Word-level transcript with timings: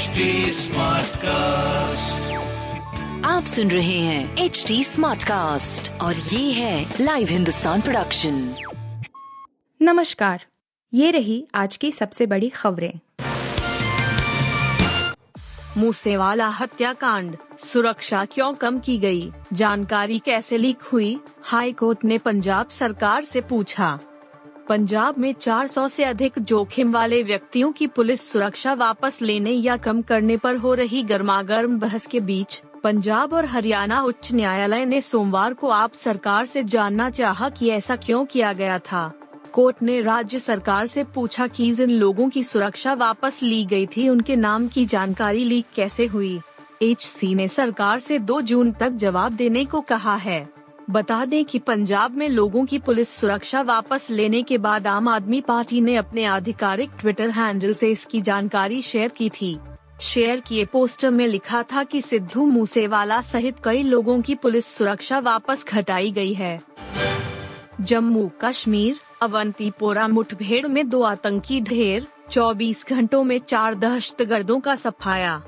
HD 0.00 0.06
cast 1.16 2.32
आप 3.26 3.44
सुन 3.44 3.70
रहे 3.70 3.98
हैं 3.98 4.36
एच 4.36 4.64
डी 4.68 4.84
स्मार्ट 4.84 5.24
कास्ट 5.24 6.00
और 6.00 6.16
ये 6.16 6.52
है 6.52 6.94
लाइव 7.00 7.28
हिंदुस्तान 7.28 7.80
प्रोडक्शन 7.80 8.54
नमस्कार 9.82 10.44
ये 10.94 11.10
रही 11.10 11.46
आज 11.54 11.76
की 11.76 11.92
सबसे 11.92 12.26
बड़ी 12.26 12.48
खबरें। 12.48 12.92
मूसेवाला 15.76 16.48
हत्याकांड 16.48 17.36
सुरक्षा 17.58 18.24
क्यों 18.24 18.54
कम 18.54 18.78
की 18.78 18.98
गई? 18.98 19.32
जानकारी 19.52 20.18
कैसे 20.18 20.58
लीक 20.58 20.82
हुई? 20.82 21.20
हाई 21.42 21.72
कोर्ट 21.72 22.04
ने 22.04 22.18
पंजाब 22.18 22.68
सरकार 22.68 23.24
से 23.24 23.40
पूछा। 23.40 23.98
पंजाब 24.70 25.18
में 25.18 25.32
400 25.32 25.88
से 25.88 26.04
अधिक 26.04 26.32
जोखिम 26.38 26.92
वाले 26.92 27.22
व्यक्तियों 27.22 27.70
की 27.72 27.86
पुलिस 27.86 28.30
सुरक्षा 28.30 28.72
वापस 28.72 29.20
लेने 29.22 29.50
या 29.50 29.76
कम 29.76 30.02
करने 30.02 30.36
पर 30.36 30.56
हो 30.56 30.74
रही 30.74 31.02
गर्मागर्म 31.02 31.78
बहस 31.78 32.06
के 32.06 32.20
बीच, 32.20 32.62
पंजाब 32.84 33.32
और 33.32 33.44
हरियाणा 33.44 34.00
उच्च 34.02 34.32
न्यायालय 34.32 34.84
ने 34.84 35.00
सोमवार 35.00 35.54
को 35.54 35.68
आप 35.68 35.92
सरकार 35.92 36.44
से 36.44 36.62
जानना 36.64 37.08
चाहा 37.10 37.48
कि 37.48 37.70
ऐसा 37.70 37.96
क्यों 37.96 38.24
किया 38.24 38.52
गया 38.52 38.78
था। 38.78 39.12
कोर्ट 39.52 39.82
ने 39.82 40.00
राज्य 40.00 40.38
सरकार 40.38 40.86
से 40.86 41.04
पूछा 41.04 41.46
कि 41.46 41.70
जिन 41.72 41.90
लोगों 41.90 42.28
की 42.28 42.42
सुरक्षा 42.42 42.94
वापस 42.94 43.42
ली 43.42 43.64
गई 43.64 43.86
थी, 43.86 44.08
उनके 44.08 44.36
नाम 44.36 44.68
की 44.68 44.86
जानकारी 44.86 45.44
लीक 45.44 45.66
कैसे 45.74 46.06
हुई? 46.06 46.40
एचसी 46.82 47.34
ने 47.34 47.48
सरकार 47.48 47.98
से 47.98 48.18
2 48.18 48.40
जून 48.40 48.72
तक 48.72 48.90
जवाब 48.90 49.32
देने 49.32 49.64
को 49.64 49.80
कहा 49.80 50.14
है। 50.14 50.48
बता 50.90 51.24
दें 51.24 51.44
कि 51.44 51.58
पंजाब 51.58 52.16
में 52.16 52.28
लोगों 52.28 52.64
की 52.66 52.78
पुलिस 52.78 53.08
सुरक्षा 53.08 53.60
वापस 53.60 54.10
लेने 54.10 54.42
के 54.42 54.58
बाद 54.58 54.86
आम 54.86 55.08
आदमी 55.08 55.40
पार्टी 55.40 55.80
ने 55.80 55.96
अपने 55.96 56.24
आधिकारिक 56.24 56.90
ट्विटर 57.00 57.30
हैंडल 57.30 57.74
से 57.74 57.90
इसकी 57.90 58.20
जानकारी 58.20 58.80
शेयर 58.82 59.08
की 59.08 59.28
थी। 59.30 59.58
शेयर 60.00 60.40
किए 60.40 60.64
पोस्टर 60.64 61.10
में 61.10 61.26
लिखा 61.26 61.62
था 61.62 61.84
कि 61.84 62.02
सिद्धू 62.02 62.46
मूसेवाला 62.46 63.20
सहित 63.20 63.56
कई 63.64 63.82
लोगों 63.82 64.20
की 64.22 64.34
पुलिस 64.34 64.66
सुरक्षा 64.66 65.18
वापस 65.18 65.64
घटाई 65.68 66.10
गई 66.10 66.32
है। 66.34 66.58
जम्मू 67.80 68.30
कश्मीर, 68.40 68.96
अवंतीपोरा 69.22 70.08
मुठभेड़ 70.08 70.66
में 70.66 70.88
दो 70.88 71.02
आतंकी 71.02 71.60
ढेर 71.60 72.06
24 72.30 72.86
घंटों 72.88 73.24
में 73.24 73.38
चार 73.38 73.74
दहशतगर्दों 73.74 74.60
का 74.60 74.74
सफाया। 74.76 75.42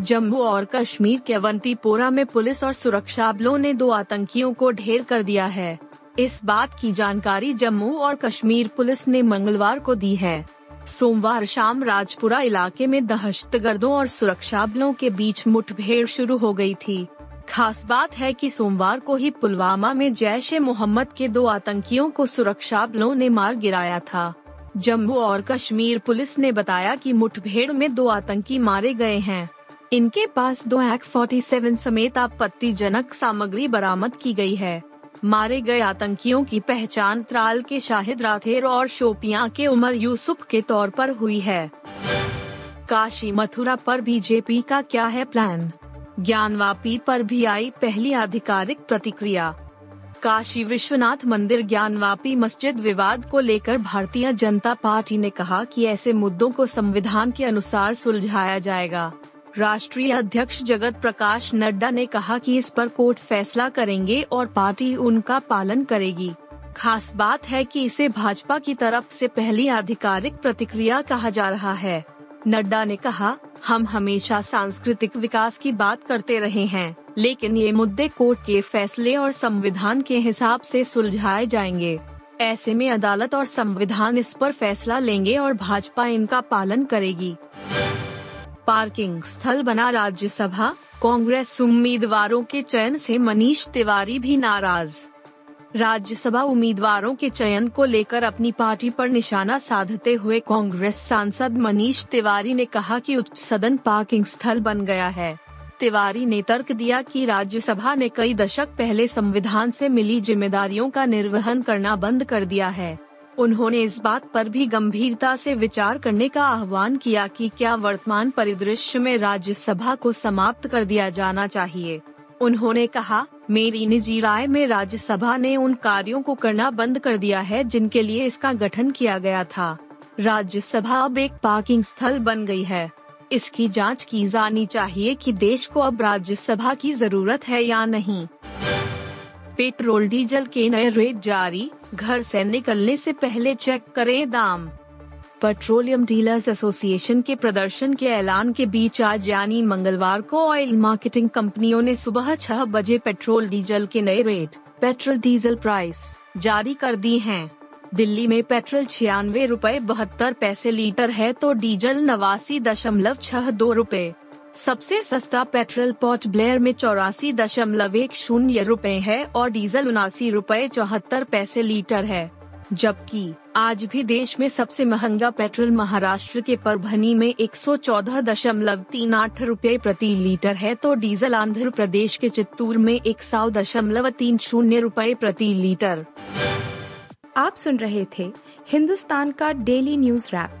जम्मू 0.00 0.38
और 0.38 0.64
कश्मीर 0.64 1.20
के 1.20 1.34
अवंतीपोरा 1.34 2.10
में 2.10 2.26
पुलिस 2.26 2.64
और 2.64 2.72
सुरक्षा 2.72 3.32
बलों 3.32 3.58
ने 3.58 3.74
दो 3.74 3.90
आतंकियों 3.90 4.52
को 4.52 4.70
ढेर 4.70 5.02
कर 5.02 5.22
दिया 5.22 5.46
है। 5.46 5.78
इस 6.18 6.44
बात 6.44 6.74
की 6.80 6.92
जानकारी 6.92 7.52
जम्मू 7.52 7.98
और 7.98 8.14
कश्मीर 8.14 8.68
पुलिस 8.68 9.08
ने 9.08 9.22
मंगलवार 9.22 9.78
को 9.78 9.94
दी 9.94 10.16
है। 10.16 10.46
सोमवार 10.86 11.44
शाम 11.44 11.82
राजपुरा 11.82 12.40
इलाके 12.40 12.86
में 12.86 13.06
दहशतगर्दों 13.06 13.92
और 13.92 14.06
सुरक्षा 14.06 14.66
बलों 14.66 14.92
के 14.92 15.10
बीच 15.10 15.46
मुठभेड़ 15.46 16.06
शुरू 16.06 16.36
हो 16.36 16.52
गई 16.54 16.74
थी। 16.74 17.06
खास 17.48 17.86
बात 17.86 18.18
है 18.18 18.32
कि 18.32 18.50
सोमवार 18.50 19.00
को 19.00 19.16
ही 19.16 19.30
पुलवामा 19.30 19.92
में 19.92 20.14
जैश 20.14 20.52
ए 20.52 20.58
मोहम्मद 20.58 21.12
के 21.12 21.28
दो 21.28 21.46
आतंकियों 21.46 22.10
को 22.10 22.26
सुरक्षा 22.26 22.86
बलों 22.86 23.14
ने 23.14 23.28
मार 23.28 23.54
गिराया 23.54 23.98
था। 23.98 24.34
जम्मू 24.76 25.14
और 25.14 25.42
कश्मीर 25.42 25.98
पुलिस 25.98 26.38
ने 26.38 26.52
बताया 26.52 26.94
कि 26.94 27.12
मुठभेड़ 27.12 27.72
में 27.72 27.94
दो 27.94 28.08
आतंकी 28.08 28.58
मारे 28.58 28.94
गए 28.94 29.18
हैं। 29.18 29.48
इनके 29.92 30.26
पास 30.26 30.66
दो 30.68 30.80
एक्ट 30.82 31.04
फोर्टी 31.04 31.40
सेवन 31.40 31.76
समेत 31.76 32.18
आपत्तिजनक 32.18 33.14
सामग्री 33.14 33.68
बरामद 33.68 34.16
की 34.16 34.32
गई 34.34 34.54
है। 34.54 34.82
मारे 35.24 35.60
गए 35.60 35.80
आतंकियों 35.80 36.44
की 36.44 36.60
पहचान 36.60 37.22
त्राल 37.22 37.62
के 37.62 37.80
शाहिद 37.80 38.22
राथेर 38.22 38.64
और 38.64 38.88
शोपियाँ 38.88 39.48
के 39.48 39.66
उमर 39.66 39.94
यूसुफ 39.94 40.42
के 40.42 40.60
तौर 40.60 40.90
पर 40.90 41.10
हुई 41.10 41.40
है। 41.40 41.70
काशी 42.88 43.32
मथुरा 43.32 43.76
पर 43.76 44.00
बीजेपी 44.00 44.60
का 44.62 44.82
क्या 44.82 45.06
है 45.06 45.24
प्लान? 45.24 45.70
ज्ञानवापी 46.20 46.98
पर 46.98 47.22
भी 47.22 47.44
आई 47.44 47.70
पहली 47.70 48.12
आधिकारिक 48.12 48.78
प्रतिक्रिया। 48.78 49.50
काशी 50.22 50.64
विश्वनाथ 50.64 51.24
मंदिर 51.26 51.62
ज्ञानवापी 51.62 52.36
मस्जिद 52.36 52.80
विवाद 52.80 53.30
को 53.30 53.40
लेकर 53.40 53.78
भारतीय 53.78 54.32
जनता 54.32 54.74
पार्टी 54.74 55.18
ने 55.18 55.30
कहा 55.30 55.64
कि 55.64 55.84
ऐसे 55.84 56.12
मुद्दों 56.12 56.50
को 56.50 56.66
संविधान 56.66 57.30
के 57.30 57.44
अनुसार 57.44 57.94
सुलझाया 57.94 58.58
जाएगा। 58.58 59.12
राष्ट्रीय 59.58 60.12
अध्यक्ष 60.12 60.62
जगत 60.62 61.00
प्रकाश 61.00 61.54
नड्डा 61.54 61.90
ने 61.90 62.06
कहा 62.06 62.38
कि 62.38 62.56
इस 62.56 62.68
पर 62.68 62.88
कोर्ट 62.88 63.18
फैसला 63.18 63.68
करेंगे 63.68 64.22
और 64.22 64.46
पार्टी 64.46 64.96
उनका 64.96 65.38
पालन 65.38 65.84
करेगी। 65.84 66.32
खास 66.76 67.12
बात 67.16 67.48
है 67.48 67.64
कि 67.64 67.84
इसे 67.84 68.08
भाजपा 68.08 68.58
की 68.58 68.74
तरफ़ 68.74 69.10
से 69.10 69.28
पहली 69.28 69.68
आधिकारिक 69.68 70.34
प्रतिक्रिया 70.34 71.00
कहा 71.00 71.30
जा 71.30 71.48
रहा 71.48 71.72
है। 71.72 72.04
नड्डा 72.46 72.84
ने 72.84 72.96
कहा, 72.96 73.36
हम 73.66 73.86
हमेशा 73.86 74.42
सांस्कृतिक 74.42 75.16
विकास 75.16 75.58
की 75.58 75.72
बात 75.72 76.04
करते 76.04 76.38
रहे 76.40 76.66
हैं, 76.66 76.96
लेकिन 77.18 77.56
ये 77.56 77.72
मुद्दे 77.72 78.08
कोर्ट 78.08 78.38
के 78.38 78.60
फैसले 78.60 79.16
और 79.16 79.32
संविधान 79.32 80.00
के 80.00 80.18
हिसाब 80.18 80.60
से 80.60 80.84
सुलझाए 80.84 81.46
जाएँगे। 81.46 82.00
ऐसे 82.40 82.74
में 82.74 82.90
अदालत 82.90 83.34
और 83.34 83.44
संविधान 83.44 84.18
इस 84.18 84.32
पर 84.32 84.52
फैसला 84.52 84.98
लेंगे 84.98 85.36
और 85.36 85.52
भाजपा 85.52 86.06
इनका 86.06 86.40
पालन 86.40 86.84
करेगी। 86.84 87.36
पार्किंग 88.68 89.22
स्थल 89.22 89.62
बना 89.62 89.90
राज्यसभा, 89.90 90.74
कांग्रेस 91.02 91.60
उम्मीदवारों 91.60 92.42
के 92.42 92.62
चयन 92.62 92.96
से 92.96 93.18
मनीष 93.18 93.68
तिवारी 93.68 94.18
भी 94.18 94.36
नाराज़। 94.36 94.96
राज्यसभा 95.76 96.42
उम्मीदवारों 96.42 97.14
के 97.14 97.30
चयन 97.30 97.68
को 97.68 97.84
लेकर 97.84 98.22
अपनी 98.22 98.52
पार्टी 98.52 98.90
पर 98.90 99.08
निशाना 99.08 99.58
साधते 99.58 100.14
हुए 100.14 100.40
कांग्रेस 100.40 100.96
सांसद 100.96 101.58
मनीष 101.58 102.04
तिवारी 102.04 102.54
ने 102.54 102.64
कहा 102.64 102.98
कि 102.98 103.16
उच्च 103.16 103.38
सदन 103.38 103.76
पार्किंग 103.76 104.24
स्थल 104.24 104.60
बन 104.60 104.80
गया 104.80 105.08
है। 105.08 105.38
तिवारी 105.80 106.26
ने 106.26 106.42
तर्क 106.42 106.72
दिया 106.72 107.02
कि 107.02 107.24
राज्यसभा 107.24 107.94
ने 107.94 108.08
कई 108.08 108.34
दशक 108.34 108.68
पहले 108.68 109.06
संविधान 109.06 109.70
से 109.70 109.88
मिली 109.88 110.20
जिम्मेदारियों 110.20 110.90
का 110.90 111.04
निर्वहन 111.04 111.62
करना 111.62 111.96
बंद 111.96 112.24
कर 112.24 112.44
दिया 112.44 112.68
है। 112.68 113.07
उन्होंने 113.38 113.82
इस 113.82 113.98
बात 113.98 114.30
पर 114.34 114.48
भी 114.48 114.66
गंभीरता 114.66 115.36
से 115.36 115.54
विचार 115.54 115.98
करने 115.98 116.28
का 116.28 116.44
आह्वान 116.44 116.96
किया 116.96 117.26
कि 117.26 117.48
क्या 117.48 117.74
वर्तमान 117.74 118.30
परिदृश्य 118.30 118.98
में 118.98 119.18
राज्यसभा 119.18 119.94
को 119.94 120.12
समाप्त 120.12 120.66
कर 120.68 120.84
दिया 120.84 121.10
जाना 121.10 121.46
चाहिए। 121.46 122.00
उन्होंने 122.40 122.86
कहा, 122.86 123.26
मेरी 123.50 123.86
निजी 123.86 124.20
राय 124.20 124.46
में 124.46 124.66
राज्यसभा 124.66 125.36
ने 125.36 125.56
उन 125.56 125.74
कार्यों 125.74 126.22
को 126.22 126.34
करना 126.34 126.70
बंद 126.70 126.98
कर 126.98 127.16
दिया 127.16 127.40
है 127.40 127.64
जिनके 127.64 128.02
लिए 128.02 128.24
इसका 128.24 128.52
गठन 128.52 128.90
किया 128.90 129.18
गया 129.18 129.44
था। 129.44 129.76
राज्यसभा 130.20 131.00
अब 131.00 131.18
एक 131.18 131.32
पार्किंग 131.32 131.82
स्थल 131.82 132.18
बन 132.18 132.44
गई 132.46 132.62
है। 132.62 132.90
इसकी 133.32 133.68
जाँच 133.68 134.04
की 134.04 134.26
जानी 134.26 134.66
चाहिए 134.66 135.14
कि 135.14 135.32
देश 135.32 135.66
को 135.66 135.80
अब 135.80 136.02
राज्यसभा 136.02 136.74
की 136.74 136.92
ज़रूरत 136.92 137.48
है 137.48 137.62
या 137.62 137.84
नहीं। 137.84 138.26
पेट्रोल 139.58 140.06
डीजल 140.08 140.44
के 140.46 140.68
नए 140.70 140.88
रेट 140.88 141.20
जारी, 141.20 141.70
घर 141.94 142.22
से 142.22 142.42
निकलने 142.44 142.96
से 142.96 143.12
पहले 143.12 143.54
चेक 143.54 143.84
करें 143.94 144.30
दाम 144.30 144.66
पेट्रोलियम 145.42 146.04
डीलर्स 146.06 146.46
एसोसिएशन 146.48 147.22
के 147.22 147.34
प्रदर्शन 147.34 147.94
के 147.94 148.06
ऐलान 148.06 148.52
के 148.52 148.66
बीच 148.66 149.00
आज 149.02 149.28
यानी 149.28 149.62
मंगलवार 149.62 150.20
को 150.20 150.44
ऑयल 150.48 150.76
मार्केटिंग 150.76 151.28
कंपनियों 151.28 151.82
ने 151.82 151.94
सुबह 151.96 152.34
छह 152.34 152.64
बजे 152.66 152.98
पेट्रोल 152.98 153.48
डीजल 153.48 153.86
के 153.86 154.02
नए 154.02 154.22
रेट, 154.22 154.56
पेट्रोल 154.80 155.18
डीजल 155.18 155.54
प्राइस, 155.56 156.04
जारी 156.36 156.74
कर 156.74 156.96
दी 156.96 157.18
हैं। 157.18 157.50
दिल्ली 157.94 158.26
में 158.26 158.42
पेट्रोल 158.42 158.84
छियानवे 158.84 159.46
रूपए 159.46 159.78
बहत्तर 159.80 160.32
पैसे 160.32 160.70
लीटर 160.70 161.10
है 161.10 161.32
तो 161.32 161.52
डीजल 161.52 162.00
नवासी 162.04 162.60
दशमलव 162.60 163.16
छह 163.22 163.50
दो 163.50 163.72
रूपए 163.72 164.12
सबसे 164.64 165.02
सस्ता 165.02 165.44
पेट्रोल 165.44 165.92
पोर्ट 165.92 166.26
ब्लेयर 166.26 166.58
में 166.58 166.72
चौरासी 166.72 167.32
दशमलव 167.32 167.96
एक 167.96 168.12
शून्य 168.12 168.62
रूपए 168.62 168.92
है 168.98 169.24
और 169.24 169.50
डीजल 169.50 169.88
उनासी 169.88 170.30
रूपए 170.30 170.68
चौहत्तर 170.68 171.24
पैसे 171.24 171.62
लीटर 171.62 172.04
है। 172.04 172.30
जबकि, 172.72 173.34
आज 173.56 173.84
भी 173.84 174.02
देश 174.02 174.40
में 174.40 174.48
सबसे 174.48 174.84
महँगा 174.84 175.30
पेट्रोल 175.30 175.70
महाराष्ट्र 175.70 176.40
के 176.40 176.56
परभनी 176.56 177.14
में 177.14 177.34
एक 177.40 177.56
सौ 177.56 177.76
चौदह 177.76 178.20
दशमलव 178.20 178.84
तीन 178.92 179.14
आठ 179.14 179.42
रूपए 179.42 179.78
प्रति 179.78 180.14
लीटर 180.16 180.54
है 180.54 180.74
तो 180.74 180.94
डीजल 180.94 181.34
आंध्र 181.34 181.70
प्रदेश 181.70 182.16
के 182.16 182.28
चित्तूर 182.28 182.78
में 182.78 183.00
एक 183.06 183.22
सौ 183.22 183.50
दशमलव 183.50 184.10
तीन 184.10 184.38
शून्य 184.38 184.80
रूपए 184.80 185.14
प्रति 185.14 185.54
लीटर। 185.54 186.04
आप 187.36 187.56
सुन 187.56 187.76
रहे 187.76 188.06
थे 188.18 188.32
हिंदुस्तान 188.68 189.30
का 189.30 189.52
डेली 189.52 189.96
न्यूज़ 189.96 190.28
रैप। 190.28 190.60